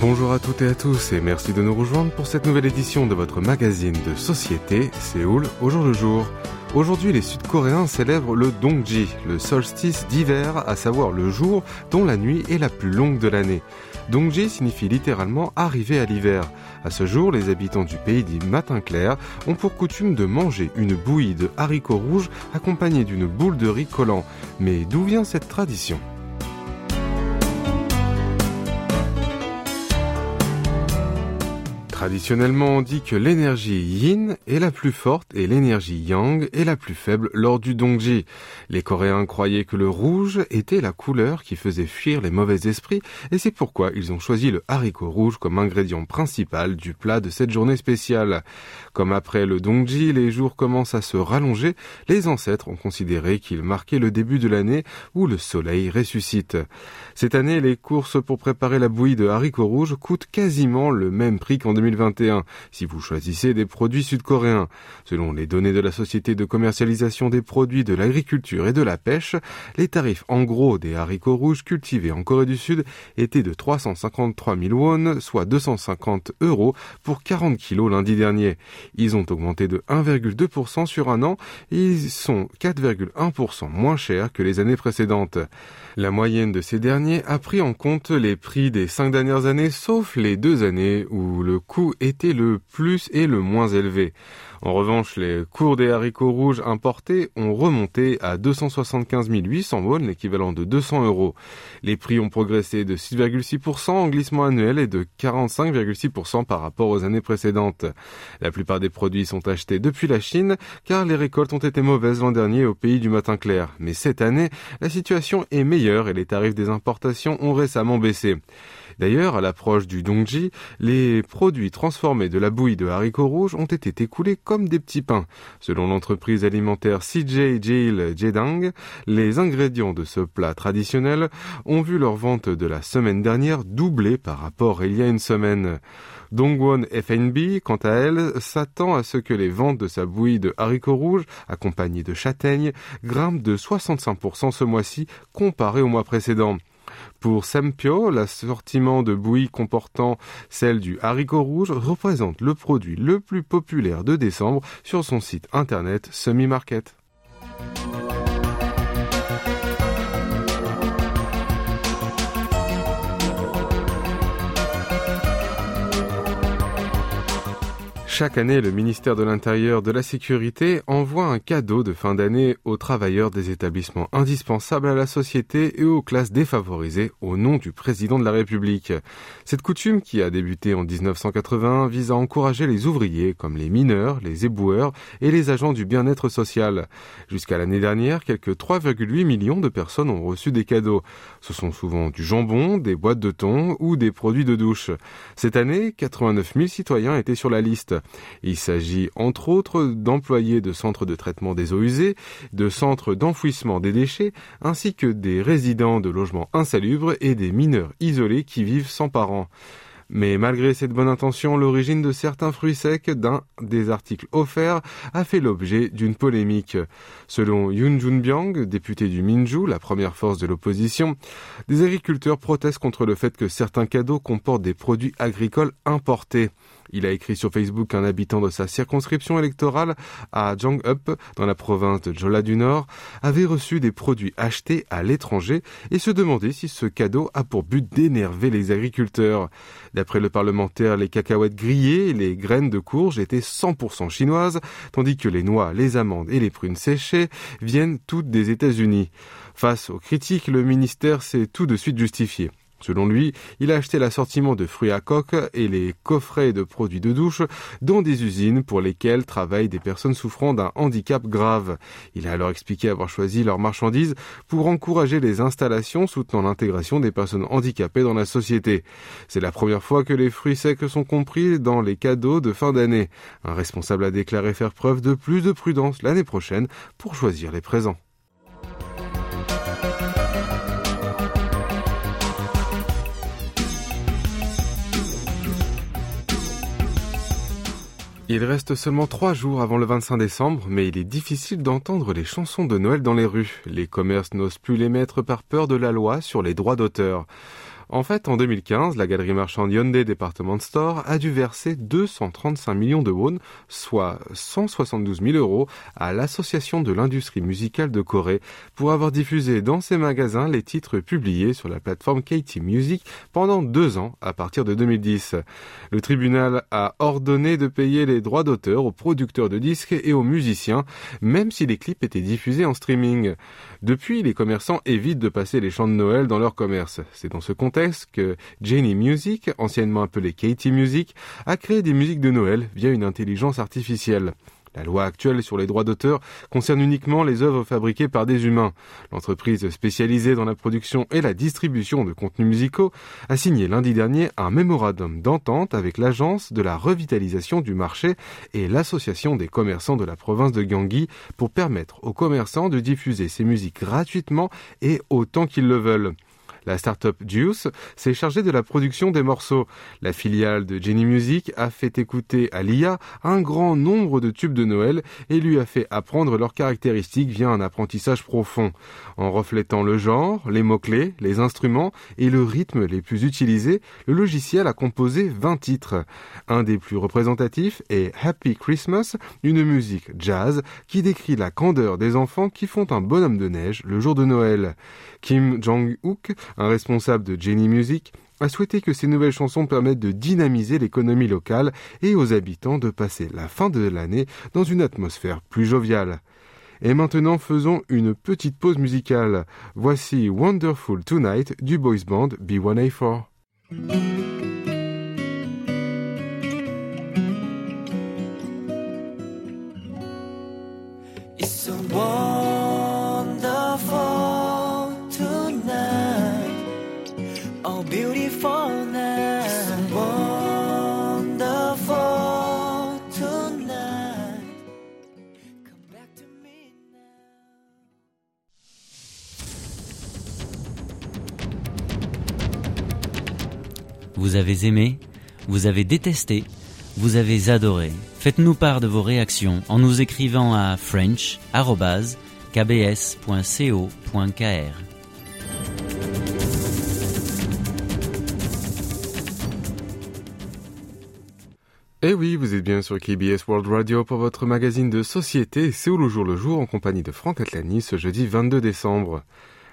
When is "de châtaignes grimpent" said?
142.02-143.42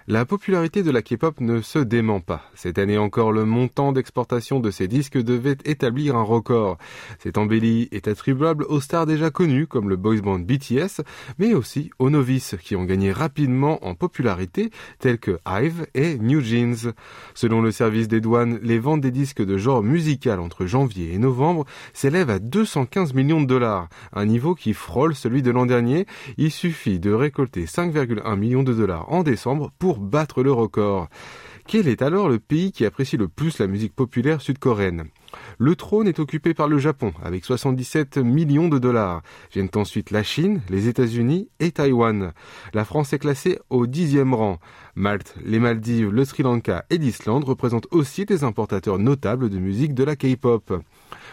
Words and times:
La 0.07 0.23
popularité 0.23 0.83
de 0.83 0.91
la 0.91 1.01
K-pop 1.01 1.39
ne 1.39 1.61
se 1.61 1.79
dément 1.79 2.19
pas. 2.19 2.43
Cette 2.53 2.77
année 2.77 2.99
encore, 2.99 3.31
le 3.31 3.43
montant 3.43 3.91
d'exportation 3.91 4.59
de 4.59 4.69
ces 4.69 4.87
disques 4.87 5.17
devait 5.17 5.57
établir 5.65 6.15
un 6.15 6.21
record. 6.21 6.77
Cette 7.17 7.39
embellie 7.39 7.87
est 7.91 8.07
attribuable 8.07 8.65
aux 8.69 8.81
stars 8.81 9.07
déjà 9.07 9.31
connues 9.31 9.65
comme 9.65 9.89
le 9.89 9.95
boys 9.95 10.21
band 10.21 10.37
BTS, 10.37 11.01
mais 11.39 11.55
aussi 11.55 11.89
aux 11.97 12.11
novices 12.11 12.55
qui 12.61 12.75
ont 12.75 12.83
gagné 12.83 13.11
rapidement 13.11 13.83
en 13.83 13.95
popularité 13.95 14.69
tels 14.99 15.17
que 15.17 15.39
Hive 15.47 15.87
et 15.95 16.19
New 16.19 16.39
Jeans. 16.39 16.93
Selon 17.33 17.63
le 17.63 17.71
service 17.71 18.07
des 18.07 18.21
douanes, 18.21 18.59
les 18.61 18.77
ventes 18.77 19.01
des 19.01 19.09
disques 19.09 19.43
de 19.43 19.57
genre 19.57 19.81
musical 19.81 20.39
entre 20.39 20.67
janvier 20.67 21.15
et 21.15 21.17
novembre 21.17 21.65
s'élèvent 21.93 22.29
à 22.29 22.37
215 22.37 23.15
millions 23.15 23.41
de 23.41 23.47
dollars, 23.47 23.89
un 24.13 24.27
niveau 24.27 24.53
qui 24.53 24.73
frôle 24.73 25.15
celui 25.15 25.41
de 25.41 25.49
l'an 25.49 25.65
dernier. 25.65 26.05
Il 26.37 26.51
suffit 26.51 26.99
de 26.99 27.11
récolter 27.11 27.65
5,1 27.65 28.35
millions 28.35 28.61
de 28.61 28.73
dollars 28.75 29.11
en 29.11 29.23
décembre 29.23 29.71
battre 29.99 30.43
le 30.43 30.51
record. 30.51 31.09
Quel 31.67 31.87
est 31.87 32.03
alors 32.03 32.29
le 32.29 32.37
pays 32.37 32.71
qui 32.71 32.85
apprécie 32.85 33.17
le 33.17 33.27
plus 33.27 33.57
la 33.57 33.65
musique 33.65 33.95
populaire 33.95 34.39
sud-coréenne? 34.39 35.05
Le 35.57 35.75
trône 35.75 36.07
est 36.07 36.19
occupé 36.19 36.53
par 36.53 36.67
le 36.67 36.77
Japon, 36.77 37.11
avec 37.23 37.43
77 37.43 38.17
millions 38.17 38.69
de 38.69 38.77
dollars. 38.77 39.23
Viennent 39.51 39.71
ensuite 39.75 40.11
la 40.11 40.21
Chine, 40.21 40.61
les 40.69 40.87
États-Unis 40.87 41.49
et 41.59 41.71
Taïwan. 41.71 42.33
La 42.73 42.85
France 42.85 43.13
est 43.13 43.19
classée 43.19 43.57
au 43.71 43.87
dixième 43.87 44.35
rang. 44.35 44.59
Malte, 44.95 45.35
les 45.43 45.59
Maldives, 45.59 46.11
le 46.11 46.23
Sri 46.23 46.43
Lanka 46.43 46.85
et 46.91 46.99
l'Islande 46.99 47.43
représentent 47.43 47.87
aussi 47.91 48.25
des 48.25 48.43
importateurs 48.43 48.99
notables 48.99 49.49
de 49.49 49.57
musique 49.57 49.95
de 49.95 50.03
la 50.03 50.15
K-pop. 50.15 50.81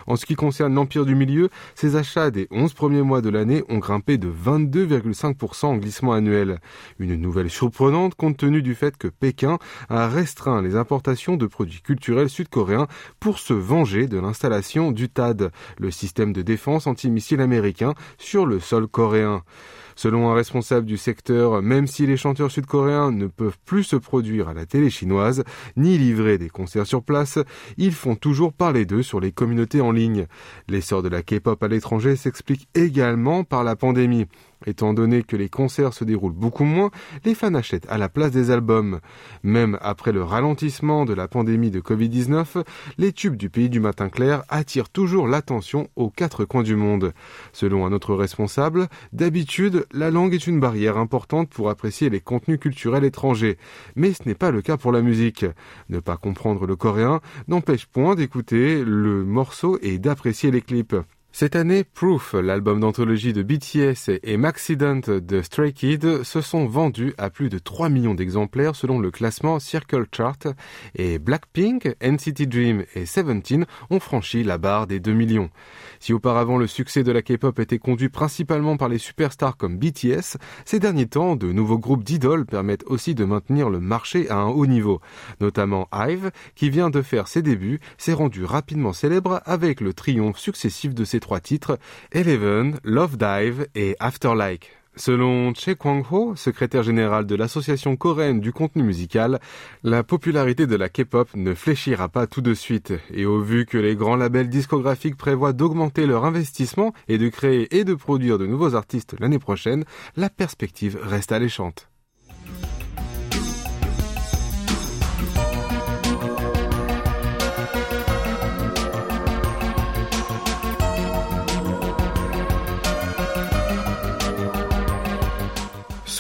En 0.07 0.17
ce 0.17 0.27
qui 0.27 0.35
concerne 0.35 0.75
l'Empire 0.75 1.07
du 1.07 1.15
Milieu, 1.15 1.49
ses 1.75 1.97
achats 1.97 2.31
des 2.31 2.49
11 2.51 2.73
premiers 2.75 3.03
mois 3.03 3.21
de 3.21 3.29
l'année 3.29 3.63
ont 3.69 3.79
grimpé 3.79 4.19
de 4.19 4.29
22,5% 4.31 5.67
en 5.67 5.77
glissement 5.77 6.13
annuel. 6.13 6.59
Une 6.99 7.17
nouvelle 7.17 7.51
surprenante 7.51 8.15
compte 8.15 8.37
tenu 8.37 8.63
du 8.63 8.75
fait 8.75 8.97
que 8.97 9.09
Pékin 9.09 9.59
a 9.89 10.09
restreint 10.09 10.63
les 10.63 10.77
importations 10.77 11.37
de 11.37 11.47
produits 11.47 11.83
culturels 11.83 12.31
sud-coréens 12.31 12.87
pour 13.21 13.39
se 13.39 13.55
venger 13.55 14.07
de 14.07 14.19
l'installation 14.19 14.93
du 14.93 15.09
TAD, 15.09 15.51
le 15.79 15.91
système 15.91 16.33
de 16.33 16.43
défense 16.43 16.87
antimissile 16.87 17.41
américain, 17.41 17.95
sur 18.19 18.47
le 18.47 18.61
sol 18.61 18.89
coréen. 18.89 19.43
Selon 19.95 20.31
un 20.31 20.35
responsable 20.35 20.87
du 20.87 20.97
secteur, 20.97 21.61
même 21.63 21.87
si 21.87 22.07
les 22.07 22.17
chanteurs 22.17 22.51
sud-coréens 22.51 23.11
ne 23.11 23.27
peuvent 23.27 23.59
plus 23.65 23.85
se 23.85 23.97
produire 23.97 24.49
à 24.49 24.55
la 24.55 24.67
télé 24.67 24.91
chinoise, 24.91 25.45
ni 25.77 25.99
livrer 25.99 26.39
des 26.39 26.49
concerts 26.49 26.87
sur 26.87 27.03
place, 27.03 27.39
ils 27.77 27.93
font 27.93 28.17
toujours 28.17 28.53
parler 28.53 28.87
d'eux 28.87 29.03
sur 29.03 29.21
les 29.21 29.33
communautés 29.33 29.81
en 29.81 29.92
L'essor 30.69 31.03
de 31.03 31.09
la 31.09 31.23
K-pop 31.23 31.63
à 31.63 31.69
l'étranger 31.69 32.17
s'explique 32.17 32.69
également 32.75 33.45
par 33.45 33.65
la 33.65 33.77
pandémie. 33.77 34.27
Étant 34.67 34.95
donné 34.95 35.23
que 35.23 35.37
les 35.37 35.49
concerts 35.49 35.95
se 35.95 36.05
déroulent 36.05 36.33
beaucoup 36.33 36.65
moins, 36.65 36.91
les 37.25 37.35
fans 37.35 37.55
achètent 37.55 37.89
à 37.89 37.99
la 37.99 38.09
place 38.09 38.31
des 38.31 38.51
albums. 38.51 39.01
Même 39.43 39.79
après 39.81 40.13
le 40.13 40.23
ralentissement 40.23 41.05
de 41.05 41.15
la 41.15 41.29
pandémie 41.29 41.71
de 41.71 41.81
Covid-19, 41.81 42.65
les 42.99 43.13
tubes 43.13 43.37
du 43.37 43.51
pays 43.51 43.69
du 43.69 43.81
matin 43.81 44.09
clair 44.09 44.45
attirent 44.49 44.91
toujours 44.91 45.29
l'attention 45.29 45.89
aux 45.97 46.11
quatre 46.11 46.45
coins 46.45 46.63
du 46.63 46.77
monde. 46.77 47.13
Selon 47.53 47.87
un 47.87 47.93
autre 47.93 48.15
responsable, 48.15 48.89
d'habitude, 49.13 49.87
la 49.93 50.11
langue 50.11 50.35
est 50.35 50.47
une 50.47 50.61
barrière 50.61 50.97
importante 50.97 51.51
pour 51.51 51.71
apprécier 51.71 52.11
les 52.11 52.21
contenus 52.21 52.61
culturels 52.61 53.05
étrangers. 53.05 53.59
Mais 53.97 54.13
ce 54.13 54.23
n'est 54.27 54.35
pas 54.35 54.51
le 54.51 54.63
cas 54.63 54.77
pour 54.77 54.93
la 54.93 55.03
musique. 55.03 55.45
Ne 55.89 56.01
pas 56.01 56.17
comprendre 56.17 56.67
le 56.67 56.77
coréen 56.77 57.21
n'empêche 57.49 57.87
point 57.87 58.15
d'écouter 58.15 58.85
le 58.85 59.25
morceau 59.25 59.79
et 59.83 59.99
d'apprécier 59.99 60.51
les 60.51 60.63
clips. 60.63 60.97
Cette 61.35 61.57
année, 61.57 61.83
Proof, 61.83 62.35
l'album 62.35 62.81
d'anthologie 62.81 63.33
de 63.33 63.43
BTS 63.43 64.21
et 64.23 64.37
Maxident 64.37 65.01
de 65.09 65.41
Stray 65.41 65.73
Kids 65.73 66.25
se 66.25 66.43
sont 66.43 66.67
vendus 66.67 67.15
à 67.17 67.31
plus 67.31 67.49
de 67.49 67.59
3 67.59 67.89
millions 67.89 68.15
d'exemplaires 68.15 68.77
selon 68.77 68.99
le 68.99 69.11
classement 69.11 69.59
Circle 69.59 70.05
Chart 70.15 70.47
et 70.95 71.19
Blackpink, 71.19 71.97
NCT 72.03 72.47
Dream 72.47 72.85
et 72.95 73.07
Seventeen 73.07 73.65
ont 73.89 73.99
franchi 73.99 74.45
la 74.45 74.59
barre 74.59 74.87
des 74.87 75.01
2 75.01 75.15
millions. 75.15 75.49
Si 76.01 76.13
auparavant 76.13 76.59
le 76.59 76.67
succès 76.67 77.03
de 77.03 77.11
la 77.13 77.23
K-pop 77.23 77.59
était 77.61 77.79
conduit 77.79 78.11
principalement 78.11 78.77
par 78.77 78.91
les 78.91 78.99
superstars 78.99 79.57
comme 79.57 79.79
BTS, 79.79 80.37
ces 80.67 80.81
derniers 80.81 81.07
temps, 81.07 81.35
de 81.35 81.51
nouveaux 81.51 81.79
groupes 81.79 82.05
d'idoles 82.05 82.45
permettent 82.45 82.85
aussi 82.85 83.15
de 83.15 83.25
maintenir 83.25 83.71
le 83.71 83.81
marché 83.81 84.29
à 84.29 84.37
un 84.37 84.49
haut 84.49 84.67
niveau. 84.67 85.01
Notamment 85.41 85.89
IVE, 85.95 86.31
qui 86.57 86.69
vient 86.69 86.91
de 86.91 87.01
faire 87.01 87.27
ses 87.27 87.41
débuts, 87.41 87.81
s'est 87.97 88.13
rendu 88.13 88.45
rapidement 88.45 88.93
célèbre 88.93 89.41
avec 89.47 89.81
le 89.81 89.95
triomphe 89.95 90.39
successif 90.39 90.95
de 90.95 91.07
ses 91.07 91.22
trois 91.23 91.41
titres, 91.41 91.79
Eleven, 92.13 92.79
Love 92.85 93.17
Dive 93.17 93.67
et 93.75 93.97
Afterlike. 93.99 94.71
Selon 94.95 95.55
Che 95.55 95.75
Kwang-ho, 95.75 96.37
secrétaire 96.37 96.83
général 96.83 97.25
de 97.25 97.35
l'Association 97.35 97.97
coréenne 97.97 98.41
du 98.41 98.53
contenu 98.53 98.83
musical, 98.83 99.41
la 99.83 100.03
popularité 100.03 100.67
de 100.67 100.77
la 100.77 100.91
K-pop 100.91 101.31
ne 101.35 101.55
fléchira 101.55 102.11
pas 102.11 102.27
tout 102.27 102.43
de 102.43 102.53
suite. 102.53 102.93
Et 103.11 103.25
au 103.25 103.41
vu 103.41 103.65
que 103.65 103.79
les 103.79 103.97
grands 103.97 104.17
labels 104.17 104.51
discographiques 104.51 105.17
prévoient 105.17 105.55
d'augmenter 105.55 106.07
leur 106.07 106.27
investissement 106.27 106.93
et 107.09 107.17
de 107.17 107.29
créer 107.31 107.75
et 107.75 107.85
de 107.85 107.95
produire 107.95 108.37
de 108.37 108.47
nouveaux 108.47 108.75
artistes 108.75 109.17
l'année 109.19 109.39
prochaine, 109.39 109.85
la 110.17 110.29
perspective 110.29 110.99
reste 111.03 111.33
alléchante. 111.33 111.92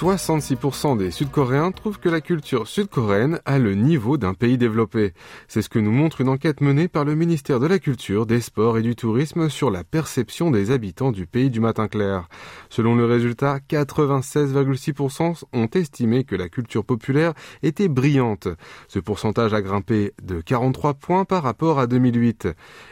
66% 0.02 0.98
des 0.98 1.12
Sud-Coréens 1.12 1.70
trouvent 1.70 2.00
que 2.00 2.08
la 2.08 2.20
culture 2.20 2.66
sud-coréenne 2.66 3.38
a 3.44 3.60
le 3.60 3.76
niveau 3.76 4.16
d'un 4.16 4.34
pays 4.34 4.58
développé. 4.58 5.14
C'est 5.46 5.62
ce 5.62 5.68
que 5.68 5.78
nous 5.78 5.92
montre 5.92 6.20
une 6.20 6.28
enquête 6.28 6.60
menée 6.60 6.88
par 6.88 7.04
le 7.04 7.14
ministère 7.14 7.60
de 7.60 7.68
la 7.68 7.78
Culture, 7.78 8.26
des 8.26 8.40
Sports 8.40 8.78
et 8.78 8.82
du 8.82 8.96
Tourisme 8.96 9.48
sur 9.48 9.70
la 9.70 9.84
perception 9.84 10.50
des 10.50 10.72
habitants 10.72 11.12
du 11.12 11.28
pays 11.28 11.50
du 11.50 11.60
matin 11.60 11.86
clair. 11.86 12.26
Selon 12.68 12.96
le 12.96 13.04
résultat, 13.04 13.58
96,6% 13.58 15.44
ont 15.52 15.68
estimé 15.72 16.24
que 16.24 16.34
la 16.34 16.48
culture 16.48 16.84
populaire 16.84 17.32
était 17.62 17.86
brillante. 17.86 18.48
Ce 18.88 18.98
pourcentage 18.98 19.54
a 19.54 19.62
grimpé 19.62 20.14
de 20.20 20.40
43 20.40 20.94
points 20.94 21.24
par 21.24 21.44
rapport 21.44 21.78
à 21.78 21.86
2008. 21.86 22.48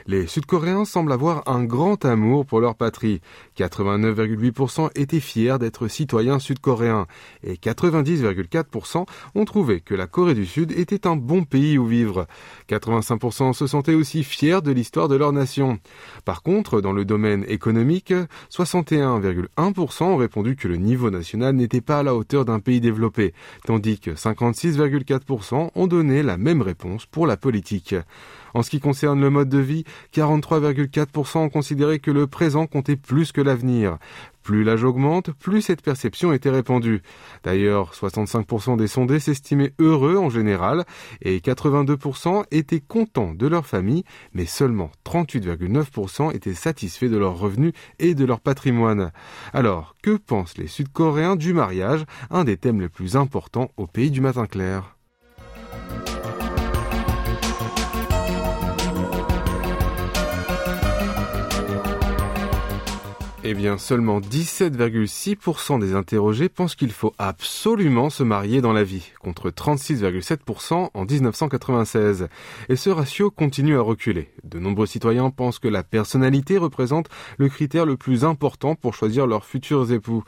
Les 0.07 0.29
Sud-Coréens 0.29 0.85
semblent 0.85 1.11
avoir 1.11 1.43
un 1.49 1.65
grand 1.65 2.05
amour 2.05 2.47
pour 2.47 2.61
leur 2.61 2.77
patrie. 2.77 3.21
89,8% 3.59 4.91
étaient 4.95 5.19
fiers 5.19 5.59
d'être 5.59 5.89
citoyens 5.89 6.39
sud-coréens 6.39 7.00
et 7.43 7.55
90,4% 7.55 9.07
ont 9.35 9.45
trouvé 9.45 9.81
que 9.81 9.95
la 9.95 10.07
Corée 10.07 10.35
du 10.35 10.47
Sud 10.47 10.73
était 10.73 11.07
un 11.07 11.17
bon 11.17 11.45
pays 11.45 11.79
où 11.79 11.87
vivre. 11.87 12.27
85% 12.69 13.53
se 13.53 13.67
sentaient 13.67 13.95
aussi 13.95 14.25
fiers 14.25 14.61
de 14.63 14.73
l'histoire 14.73 15.09
de 15.09 15.17
leur 15.17 15.33
nation. 15.33 15.79
Par 16.25 16.43
contre, 16.43 16.81
dans 16.81 16.93
le 16.93 17.05
domaine 17.05 17.45
économique, 17.49 18.13
61,1% 18.51 20.05
ont 20.05 20.17
répondu 20.17 20.57
que 20.57 20.69
le 20.69 20.77
niveau 20.77 21.11
national 21.11 21.55
n'était 21.55 21.81
pas 21.81 22.01
à 22.01 22.03
la 22.03 22.15
hauteur 22.15 22.45
d'un 22.45 22.61
pays 22.61 22.81
développé, 22.81 23.35
tandis 23.65 23.99
que 23.99 24.11
56,4% 24.11 25.71
ont 25.75 25.87
donné 25.87 26.23
la 26.23 26.37
même 26.37 26.63
réponse 26.63 27.07
pour 27.07 27.27
la 27.27 27.37
politique. 27.37 27.95
En 28.55 28.63
ce 28.63 28.71
qui 28.71 28.81
concerne 28.81 29.21
le 29.21 29.31
mode 29.31 29.49
de 29.49 29.59
vie, 29.59 29.85
43,4% 30.15 31.39
ont 31.39 31.49
considéré 31.49 31.99
que 31.99 32.11
le 32.11 32.27
présent 32.27 32.67
comptait 32.67 32.97
plus 32.97 33.33
que 33.33 33.41
l'avenir. 33.41 33.99
Plus 34.51 34.65
l'âge 34.65 34.83
augmente, 34.83 35.31
plus 35.31 35.63
cette 35.63 35.81
perception 35.81 36.33
était 36.33 36.51
répandue. 36.51 37.03
D'ailleurs, 37.45 37.93
65% 37.95 38.77
des 38.77 38.89
sondés 38.89 39.21
s'estimaient 39.21 39.75
heureux 39.79 40.17
en 40.17 40.29
général 40.29 40.87
et 41.23 41.39
82% 41.39 42.43
étaient 42.51 42.81
contents 42.81 43.33
de 43.33 43.47
leur 43.47 43.65
famille, 43.65 44.03
mais 44.33 44.47
seulement 44.47 44.91
38,9% 45.07 46.35
étaient 46.35 46.55
satisfaits 46.55 47.05
de 47.05 47.17
leurs 47.17 47.39
revenus 47.39 47.75
et 48.01 48.17
de 48.17 48.25
leur 48.25 48.41
patrimoine. 48.41 49.13
Alors, 49.53 49.95
que 50.03 50.17
pensent 50.17 50.59
les 50.59 50.67
Sud-Coréens 50.67 51.37
du 51.37 51.55
mariage, 51.55 52.05
un 52.29 52.43
des 52.43 52.57
thèmes 52.57 52.81
les 52.81 52.89
plus 52.89 53.15
importants 53.15 53.71
au 53.77 53.87
pays 53.87 54.11
du 54.11 54.21
matin 54.21 54.47
clair? 54.47 54.97
Eh 63.43 63.55
bien, 63.55 63.79
seulement 63.79 64.21
17,6% 64.21 65.81
des 65.81 65.95
interrogés 65.95 66.51
pensent 66.51 66.75
qu'il 66.75 66.93
faut 66.93 67.15
absolument 67.17 68.11
se 68.11 68.23
marier 68.23 68.61
dans 68.61 68.75
la 68.75 68.85
vie, 68.85 69.13
contre 69.19 69.49
36,7% 69.49 70.91
en 70.93 71.05
1996. 71.07 72.29
Et 72.69 72.77
ce 72.77 72.91
ratio 72.91 73.31
continue 73.31 73.79
à 73.79 73.81
reculer. 73.81 74.29
De 74.45 74.59
nombreux 74.59 74.85
citoyens 74.85 75.31
pensent 75.31 75.59
que 75.59 75.69
la 75.69 75.83
personnalité 75.83 76.59
représente 76.59 77.09
le 77.39 77.49
critère 77.49 77.87
le 77.87 77.97
plus 77.97 78.27
important 78.27 78.75
pour 78.75 78.95
choisir 78.95 79.27
leurs 79.27 79.47
futurs 79.47 79.91
époux. 79.91 80.23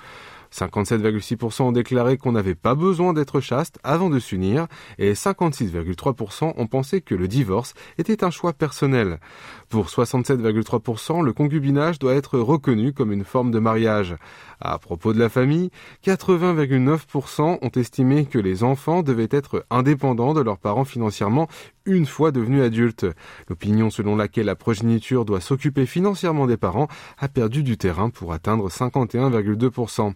57,6% 0.52 1.62
ont 1.62 1.73
déclaré 1.73 2.18
qu'on 2.18 2.32
n'avait 2.32 2.54
pas 2.54 2.75
besoin 2.75 3.12
d'être 3.12 3.40
chaste 3.40 3.78
avant 3.82 4.11
de 4.11 4.18
s'unir 4.18 4.66
et 4.99 5.14
56,3% 5.14 6.52
ont 6.56 6.66
pensé 6.66 7.00
que 7.00 7.14
le 7.14 7.28
divorce 7.28 7.75
était 7.99 8.23
un 8.25 8.30
choix 8.30 8.52
personnel. 8.52 9.18
Pour 9.68 9.87
67,3%, 9.87 11.23
le 11.23 11.32
concubinage 11.32 11.99
doit 11.99 12.14
être 12.14 12.38
reconnu 12.38 12.92
comme 12.92 13.12
une 13.12 13.25
forme 13.25 13.50
de 13.50 13.59
mariage. 13.59 14.16
À 14.61 14.78
propos 14.78 15.12
de 15.12 15.18
la 15.18 15.28
famille, 15.28 15.71
80,9% 16.04 17.59
ont 17.61 17.71
estimé 17.71 18.26
que 18.26 18.38
les 18.38 18.62
enfants 18.62 19.02
devaient 19.02 19.28
être 19.30 19.64
indépendants 19.71 20.35
de 20.35 20.40
leurs 20.40 20.59
parents 20.59 20.85
financièrement 20.85 21.49
une 21.85 22.06
fois 22.06 22.30
devenus 22.30 22.62
adultes. 22.62 23.06
L'opinion 23.49 23.90
selon 23.90 24.14
laquelle 24.14 24.47
la 24.47 24.54
progéniture 24.54 25.25
doit 25.25 25.40
s'occuper 25.40 25.87
financièrement 25.87 26.47
des 26.47 26.56
parents 26.56 26.88
a 27.18 27.28
perdu 27.28 27.62
du 27.62 27.76
terrain 27.76 28.11
pour 28.11 28.32
atteindre 28.32 28.68
51,2%. 28.68 30.12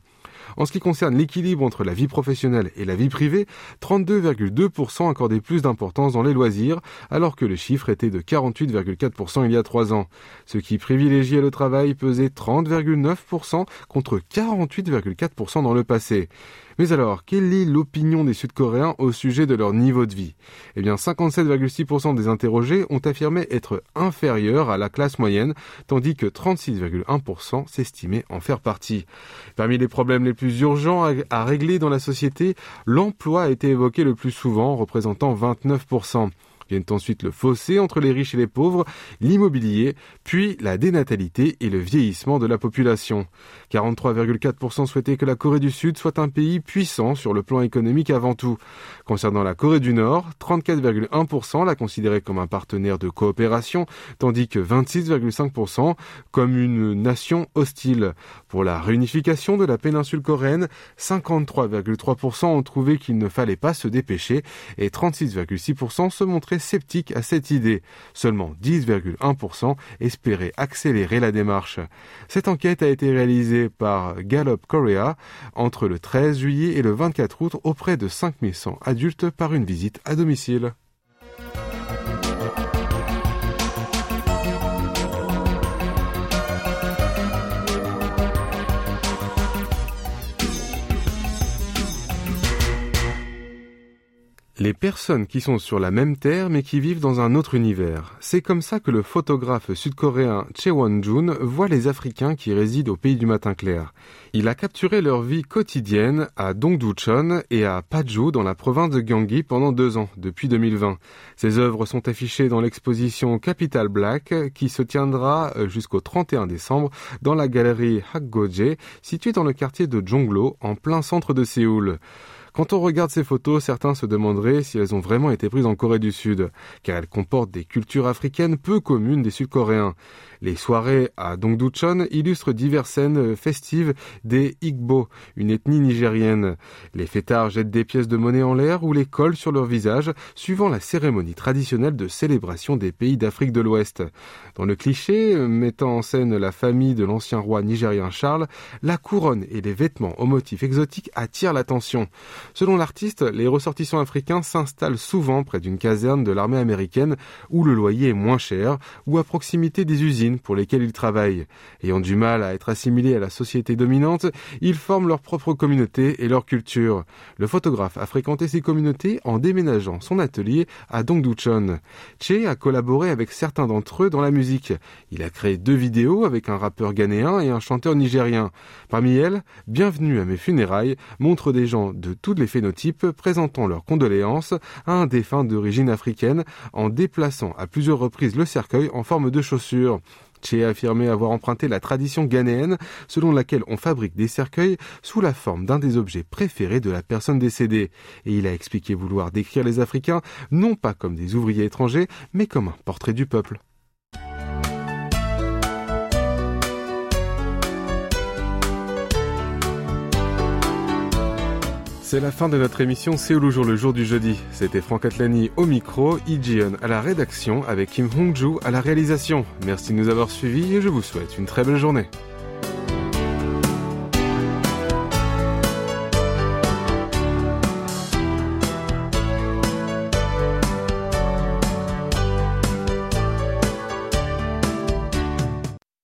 En 0.56 0.66
ce 0.66 0.72
qui 0.72 0.80
concerne 0.80 1.16
l'équilibre 1.16 1.64
entre 1.64 1.84
la 1.84 1.94
vie 1.94 2.08
professionnelle 2.08 2.70
et 2.76 2.84
la 2.84 2.94
vie 2.94 3.08
privée, 3.08 3.46
32,2% 3.80 5.10
accordaient 5.10 5.40
plus 5.40 5.62
d'importance 5.62 6.12
dans 6.12 6.22
les 6.22 6.32
loisirs, 6.32 6.80
alors 7.10 7.36
que 7.36 7.44
le 7.44 7.56
chiffre 7.56 7.88
était 7.88 8.10
de 8.10 8.20
48,4% 8.20 9.44
il 9.44 9.52
y 9.52 9.56
a 9.56 9.62
trois 9.62 9.92
ans. 9.92 10.06
Ce 10.44 10.58
qui 10.58 10.78
privilégiait 10.78 11.40
le 11.40 11.50
travail 11.50 11.94
pesait 11.94 12.28
30,9% 12.28 13.66
contre 13.88 14.20
48,4% 14.32 15.62
dans 15.62 15.74
le 15.74 15.84
passé. 15.84 16.28
Mais 16.78 16.92
alors, 16.92 17.24
quelle 17.24 17.52
est 17.52 17.64
l'opinion 17.64 18.24
des 18.24 18.34
Sud-Coréens 18.34 18.94
au 18.98 19.12
sujet 19.12 19.46
de 19.46 19.54
leur 19.54 19.72
niveau 19.72 20.04
de 20.04 20.14
vie? 20.14 20.34
Eh 20.76 20.82
bien, 20.82 20.96
57,6% 20.96 22.14
des 22.14 22.28
interrogés 22.28 22.84
ont 22.90 22.98
affirmé 22.98 23.46
être 23.50 23.82
inférieurs 23.94 24.70
à 24.70 24.76
la 24.76 24.88
classe 24.88 25.18
moyenne, 25.18 25.54
tandis 25.86 26.16
que 26.16 26.26
36,1% 26.26 27.66
s'estimaient 27.66 28.24
en 28.28 28.40
faire 28.40 28.60
partie. 28.60 29.06
Parmi 29.56 29.78
les 29.78 29.88
problèmes 29.88 30.24
les 30.24 30.34
plus 30.34 30.60
urgents 30.60 31.04
à 31.30 31.44
régler 31.44 31.78
dans 31.78 31.88
la 31.88 31.98
société, 31.98 32.54
l'emploi 32.84 33.44
a 33.44 33.48
été 33.48 33.68
évoqué 33.68 34.04
le 34.04 34.14
plus 34.14 34.30
souvent, 34.30 34.76
représentant 34.76 35.34
29%. 35.34 36.30
Viennent 36.68 36.84
ensuite 36.90 37.22
le 37.22 37.30
fossé 37.30 37.78
entre 37.78 38.00
les 38.00 38.12
riches 38.12 38.34
et 38.34 38.38
les 38.38 38.46
pauvres, 38.46 38.84
l'immobilier, 39.20 39.94
puis 40.24 40.56
la 40.60 40.78
dénatalité 40.78 41.56
et 41.60 41.70
le 41.70 41.78
vieillissement 41.78 42.38
de 42.38 42.46
la 42.46 42.58
population. 42.58 43.26
43,4% 43.72 44.86
souhaitaient 44.86 45.16
que 45.16 45.24
la 45.24 45.36
Corée 45.36 45.60
du 45.60 45.70
Sud 45.70 45.96
soit 45.98 46.18
un 46.18 46.28
pays 46.28 46.60
puissant 46.60 47.14
sur 47.14 47.32
le 47.32 47.42
plan 47.42 47.60
économique 47.60 48.10
avant 48.10 48.34
tout. 48.34 48.58
Concernant 49.04 49.42
la 49.42 49.54
Corée 49.54 49.80
du 49.80 49.94
Nord, 49.94 50.30
34,1% 50.40 51.64
la 51.64 51.74
considéraient 51.74 52.20
comme 52.20 52.38
un 52.38 52.46
partenaire 52.46 52.98
de 52.98 53.08
coopération, 53.08 53.86
tandis 54.18 54.48
que 54.48 54.58
26,5% 54.58 55.94
comme 56.30 56.58
une 56.58 56.94
nation 57.00 57.46
hostile. 57.54 58.14
Pour 58.48 58.64
la 58.64 58.80
réunification 58.80 59.56
de 59.56 59.64
la 59.64 59.78
péninsule 59.78 60.22
coréenne, 60.22 60.68
53,3% 60.98 62.46
ont 62.46 62.62
trouvé 62.62 62.98
qu'il 62.98 63.18
ne 63.18 63.28
fallait 63.28 63.56
pas 63.56 63.74
se 63.74 63.88
dépêcher 63.88 64.42
et 64.78 64.88
36,6% 64.88 66.10
se 66.10 66.24
montraient 66.24 66.55
sceptiques 66.58 67.12
à 67.16 67.22
cette 67.22 67.50
idée. 67.50 67.82
Seulement 68.14 68.54
10,1% 68.62 69.76
espéraient 70.00 70.52
accélérer 70.56 71.20
la 71.20 71.32
démarche. 71.32 71.80
Cette 72.28 72.48
enquête 72.48 72.82
a 72.82 72.88
été 72.88 73.10
réalisée 73.10 73.68
par 73.68 74.22
Gallup 74.22 74.66
Korea 74.66 75.16
entre 75.54 75.88
le 75.88 75.98
13 75.98 76.38
juillet 76.38 76.76
et 76.76 76.82
le 76.82 76.92
24 76.92 77.42
août 77.42 77.56
auprès 77.64 77.96
de 77.96 78.08
5100 78.08 78.78
adultes 78.84 79.30
par 79.30 79.54
une 79.54 79.64
visite 79.64 80.00
à 80.04 80.14
domicile. 80.14 80.72
Les 94.58 94.72
personnes 94.72 95.26
qui 95.26 95.42
sont 95.42 95.58
sur 95.58 95.78
la 95.78 95.90
même 95.90 96.16
terre 96.16 96.48
mais 96.48 96.62
qui 96.62 96.80
vivent 96.80 97.00
dans 97.00 97.20
un 97.20 97.34
autre 97.34 97.54
univers. 97.54 98.16
C'est 98.20 98.40
comme 98.40 98.62
ça 98.62 98.80
que 98.80 98.90
le 98.90 99.02
photographe 99.02 99.74
sud-coréen 99.74 100.46
Che 100.58 100.68
Won-jun 100.68 101.36
voit 101.42 101.68
les 101.68 101.88
Africains 101.88 102.34
qui 102.34 102.54
résident 102.54 102.92
au 102.92 102.96
pays 102.96 103.16
du 103.16 103.26
matin 103.26 103.52
clair. 103.52 103.92
Il 104.32 104.48
a 104.48 104.54
capturé 104.54 105.02
leur 105.02 105.20
vie 105.20 105.42
quotidienne 105.42 106.28
à 106.36 106.54
Dongducheon 106.54 107.42
et 107.50 107.66
à 107.66 107.82
Paju 107.82 108.32
dans 108.32 108.42
la 108.42 108.54
province 108.54 108.88
de 108.88 109.02
Gyeonggi 109.02 109.42
pendant 109.42 109.72
deux 109.72 109.98
ans, 109.98 110.08
depuis 110.16 110.48
2020. 110.48 110.96
Ces 111.36 111.58
œuvres 111.58 111.84
sont 111.84 112.08
affichées 112.08 112.48
dans 112.48 112.62
l'exposition 112.62 113.38
Capital 113.38 113.88
Black 113.88 114.32
qui 114.54 114.70
se 114.70 114.80
tiendra 114.80 115.52
jusqu'au 115.66 116.00
31 116.00 116.46
décembre 116.46 116.88
dans 117.20 117.34
la 117.34 117.48
galerie 117.48 118.00
Hakgoje 118.14 118.76
située 119.02 119.32
dans 119.32 119.44
le 119.44 119.52
quartier 119.52 119.86
de 119.86 120.02
Jonglo 120.02 120.56
en 120.62 120.76
plein 120.76 121.02
centre 121.02 121.34
de 121.34 121.44
Séoul. 121.44 121.98
Quand 122.56 122.72
on 122.72 122.80
regarde 122.80 123.10
ces 123.10 123.22
photos, 123.22 123.62
certains 123.62 123.94
se 123.94 124.06
demanderaient 124.06 124.62
si 124.62 124.78
elles 124.78 124.94
ont 124.94 125.00
vraiment 125.00 125.30
été 125.30 125.50
prises 125.50 125.66
en 125.66 125.74
Corée 125.74 125.98
du 125.98 126.10
Sud, 126.10 126.50
car 126.82 126.96
elles 126.96 127.06
comportent 127.06 127.50
des 127.50 127.66
cultures 127.66 128.06
africaines 128.06 128.56
peu 128.56 128.80
communes 128.80 129.20
des 129.20 129.30
Sud-Coréens. 129.30 129.94
Les 130.40 130.56
soirées 130.56 131.10
à 131.18 131.36
Dongducheon 131.36 132.06
illustrent 132.10 132.54
diverses 132.54 132.88
scènes 132.88 133.36
festives 133.36 133.92
des 134.24 134.56
Igbo, 134.62 135.10
une 135.36 135.50
ethnie 135.50 135.80
nigérienne. 135.80 136.56
Les 136.94 137.06
fêtards 137.06 137.50
jettent 137.50 137.70
des 137.70 137.84
pièces 137.84 138.08
de 138.08 138.16
monnaie 138.16 138.42
en 138.42 138.54
l'air 138.54 138.84
ou 138.84 138.94
les 138.94 139.04
collent 139.04 139.36
sur 139.36 139.52
leur 139.52 139.66
visage, 139.66 140.10
suivant 140.34 140.70
la 140.70 140.80
cérémonie 140.80 141.34
traditionnelle 141.34 141.94
de 141.94 142.08
célébration 142.08 142.78
des 142.78 142.90
pays 142.90 143.18
d'Afrique 143.18 143.52
de 143.52 143.60
l'Ouest. 143.60 144.02
Dans 144.54 144.64
le 144.64 144.76
cliché, 144.76 145.36
mettant 145.36 145.98
en 145.98 146.00
scène 146.00 146.34
la 146.34 146.52
famille 146.52 146.94
de 146.94 147.04
l'ancien 147.04 147.38
roi 147.38 147.60
nigérien 147.60 148.10
Charles, 148.10 148.46
la 148.82 148.96
couronne 148.96 149.44
et 149.50 149.60
les 149.60 149.74
vêtements 149.74 150.18
aux 150.18 150.26
motifs 150.26 150.62
exotiques 150.62 151.10
attirent 151.14 151.52
l'attention. 151.52 152.08
Selon 152.54 152.76
l'artiste, 152.76 153.22
les 153.22 153.46
ressortissants 153.46 154.00
africains 154.00 154.42
s'installent 154.42 154.98
souvent 154.98 155.44
près 155.44 155.60
d'une 155.60 155.78
caserne 155.78 156.24
de 156.24 156.32
l'armée 156.32 156.58
américaine 156.58 157.16
où 157.50 157.64
le 157.64 157.74
loyer 157.74 158.10
est 158.10 158.14
moins 158.14 158.38
cher 158.38 158.78
ou 159.06 159.18
à 159.18 159.24
proximité 159.24 159.84
des 159.84 160.02
usines 160.02 160.38
pour 160.38 160.56
lesquelles 160.56 160.82
ils 160.82 160.92
travaillent. 160.92 161.46
Ayant 161.82 162.00
du 162.00 162.16
mal 162.16 162.42
à 162.42 162.54
être 162.54 162.68
assimilés 162.68 163.14
à 163.14 163.18
la 163.18 163.30
société 163.30 163.76
dominante, 163.76 164.26
ils 164.60 164.74
forment 164.74 165.08
leur 165.08 165.20
propre 165.20 165.52
communauté 165.52 166.24
et 166.24 166.28
leur 166.28 166.46
culture. 166.46 167.04
Le 167.38 167.46
photographe 167.46 167.98
a 167.98 168.06
fréquenté 168.06 168.48
ces 168.48 168.60
communautés 168.60 169.20
en 169.24 169.38
déménageant 169.38 170.00
son 170.00 170.18
atelier 170.18 170.66
à 170.88 171.02
Dongducheon. 171.02 171.78
Che 172.20 172.46
a 172.46 172.54
collaboré 172.54 173.10
avec 173.10 173.30
certains 173.30 173.66
d'entre 173.66 174.04
eux 174.04 174.10
dans 174.10 174.20
la 174.20 174.30
musique. 174.30 174.72
Il 175.10 175.22
a 175.22 175.30
créé 175.30 175.58
deux 175.58 175.74
vidéos 175.74 176.24
avec 176.24 176.48
un 176.48 176.56
rappeur 176.56 176.94
ghanéen 176.94 177.40
et 177.40 177.50
un 177.50 177.60
chanteur 177.60 177.94
nigérien. 177.94 178.50
Parmi 178.88 179.16
elles, 179.16 179.42
Bienvenue 179.66 180.20
à 180.20 180.24
mes 180.24 180.36
funérailles 180.36 180.96
montre 181.18 181.52
des 181.52 181.66
gens 181.66 181.92
de 181.92 182.14
toutes 182.14 182.35
les 182.38 182.46
phénotypes 182.46 183.10
présentant 183.10 183.66
leurs 183.66 183.84
condoléances 183.84 184.54
à 184.86 184.92
un 184.92 185.06
défunt 185.06 185.44
d'origine 185.44 185.90
africaine 185.90 186.44
en 186.72 186.88
déplaçant 186.88 187.54
à 187.58 187.66
plusieurs 187.66 187.98
reprises 187.98 188.36
le 188.36 188.44
cercueil 188.44 188.90
en 188.92 189.02
forme 189.02 189.30
de 189.30 189.42
chaussure. 189.42 190.00
Che 190.42 190.62
a 190.62 190.68
affirmé 190.68 191.08
avoir 191.08 191.30
emprunté 191.30 191.66
la 191.66 191.80
tradition 191.80 192.24
ghanéenne 192.24 192.76
selon 193.08 193.32
laquelle 193.32 193.64
on 193.66 193.76
fabrique 193.76 194.14
des 194.14 194.28
cercueils 194.28 194.76
sous 195.02 195.20
la 195.20 195.34
forme 195.34 195.66
d'un 195.66 195.78
des 195.78 195.96
objets 195.96 196.24
préférés 196.24 196.80
de 196.80 196.90
la 196.90 197.02
personne 197.02 197.38
décédée. 197.38 197.90
Et 198.26 198.36
il 198.36 198.46
a 198.46 198.52
expliqué 198.52 198.94
vouloir 198.94 199.32
décrire 199.32 199.64
les 199.64 199.80
Africains 199.80 200.20
non 200.50 200.74
pas 200.74 200.94
comme 200.94 201.16
des 201.16 201.34
ouvriers 201.34 201.64
étrangers, 201.64 202.06
mais 202.32 202.46
comme 202.46 202.68
un 202.68 202.76
portrait 202.84 203.14
du 203.14 203.26
peuple. 203.26 203.58
C'est 212.08 212.20
la 212.20 212.30
fin 212.30 212.48
de 212.48 212.56
notre 212.56 212.80
émission 212.82 213.16
C'est 213.16 213.34
au 213.34 213.50
jour 213.50 213.64
le 213.64 213.74
jour 213.74 213.92
du 213.92 214.06
jeudi. 214.06 214.38
C'était 214.52 214.80
Franck 214.80 215.04
Atlani 215.06 215.50
au 215.56 215.66
micro, 215.66 216.20
Ijeon 216.28 216.74
à 216.80 216.86
la 216.86 217.00
rédaction 217.00 217.64
avec 217.66 217.90
Kim 217.90 218.08
Hongju 218.16 218.60
à 218.64 218.70
la 218.70 218.80
réalisation. 218.80 219.44
Merci 219.66 219.92
de 219.92 219.98
nous 219.98 220.08
avoir 220.08 220.30
suivis 220.30 220.76
et 220.76 220.80
je 220.80 220.88
vous 220.88 221.02
souhaite 221.02 221.36
une 221.36 221.46
très 221.46 221.64
belle 221.64 221.78
journée. 221.78 222.08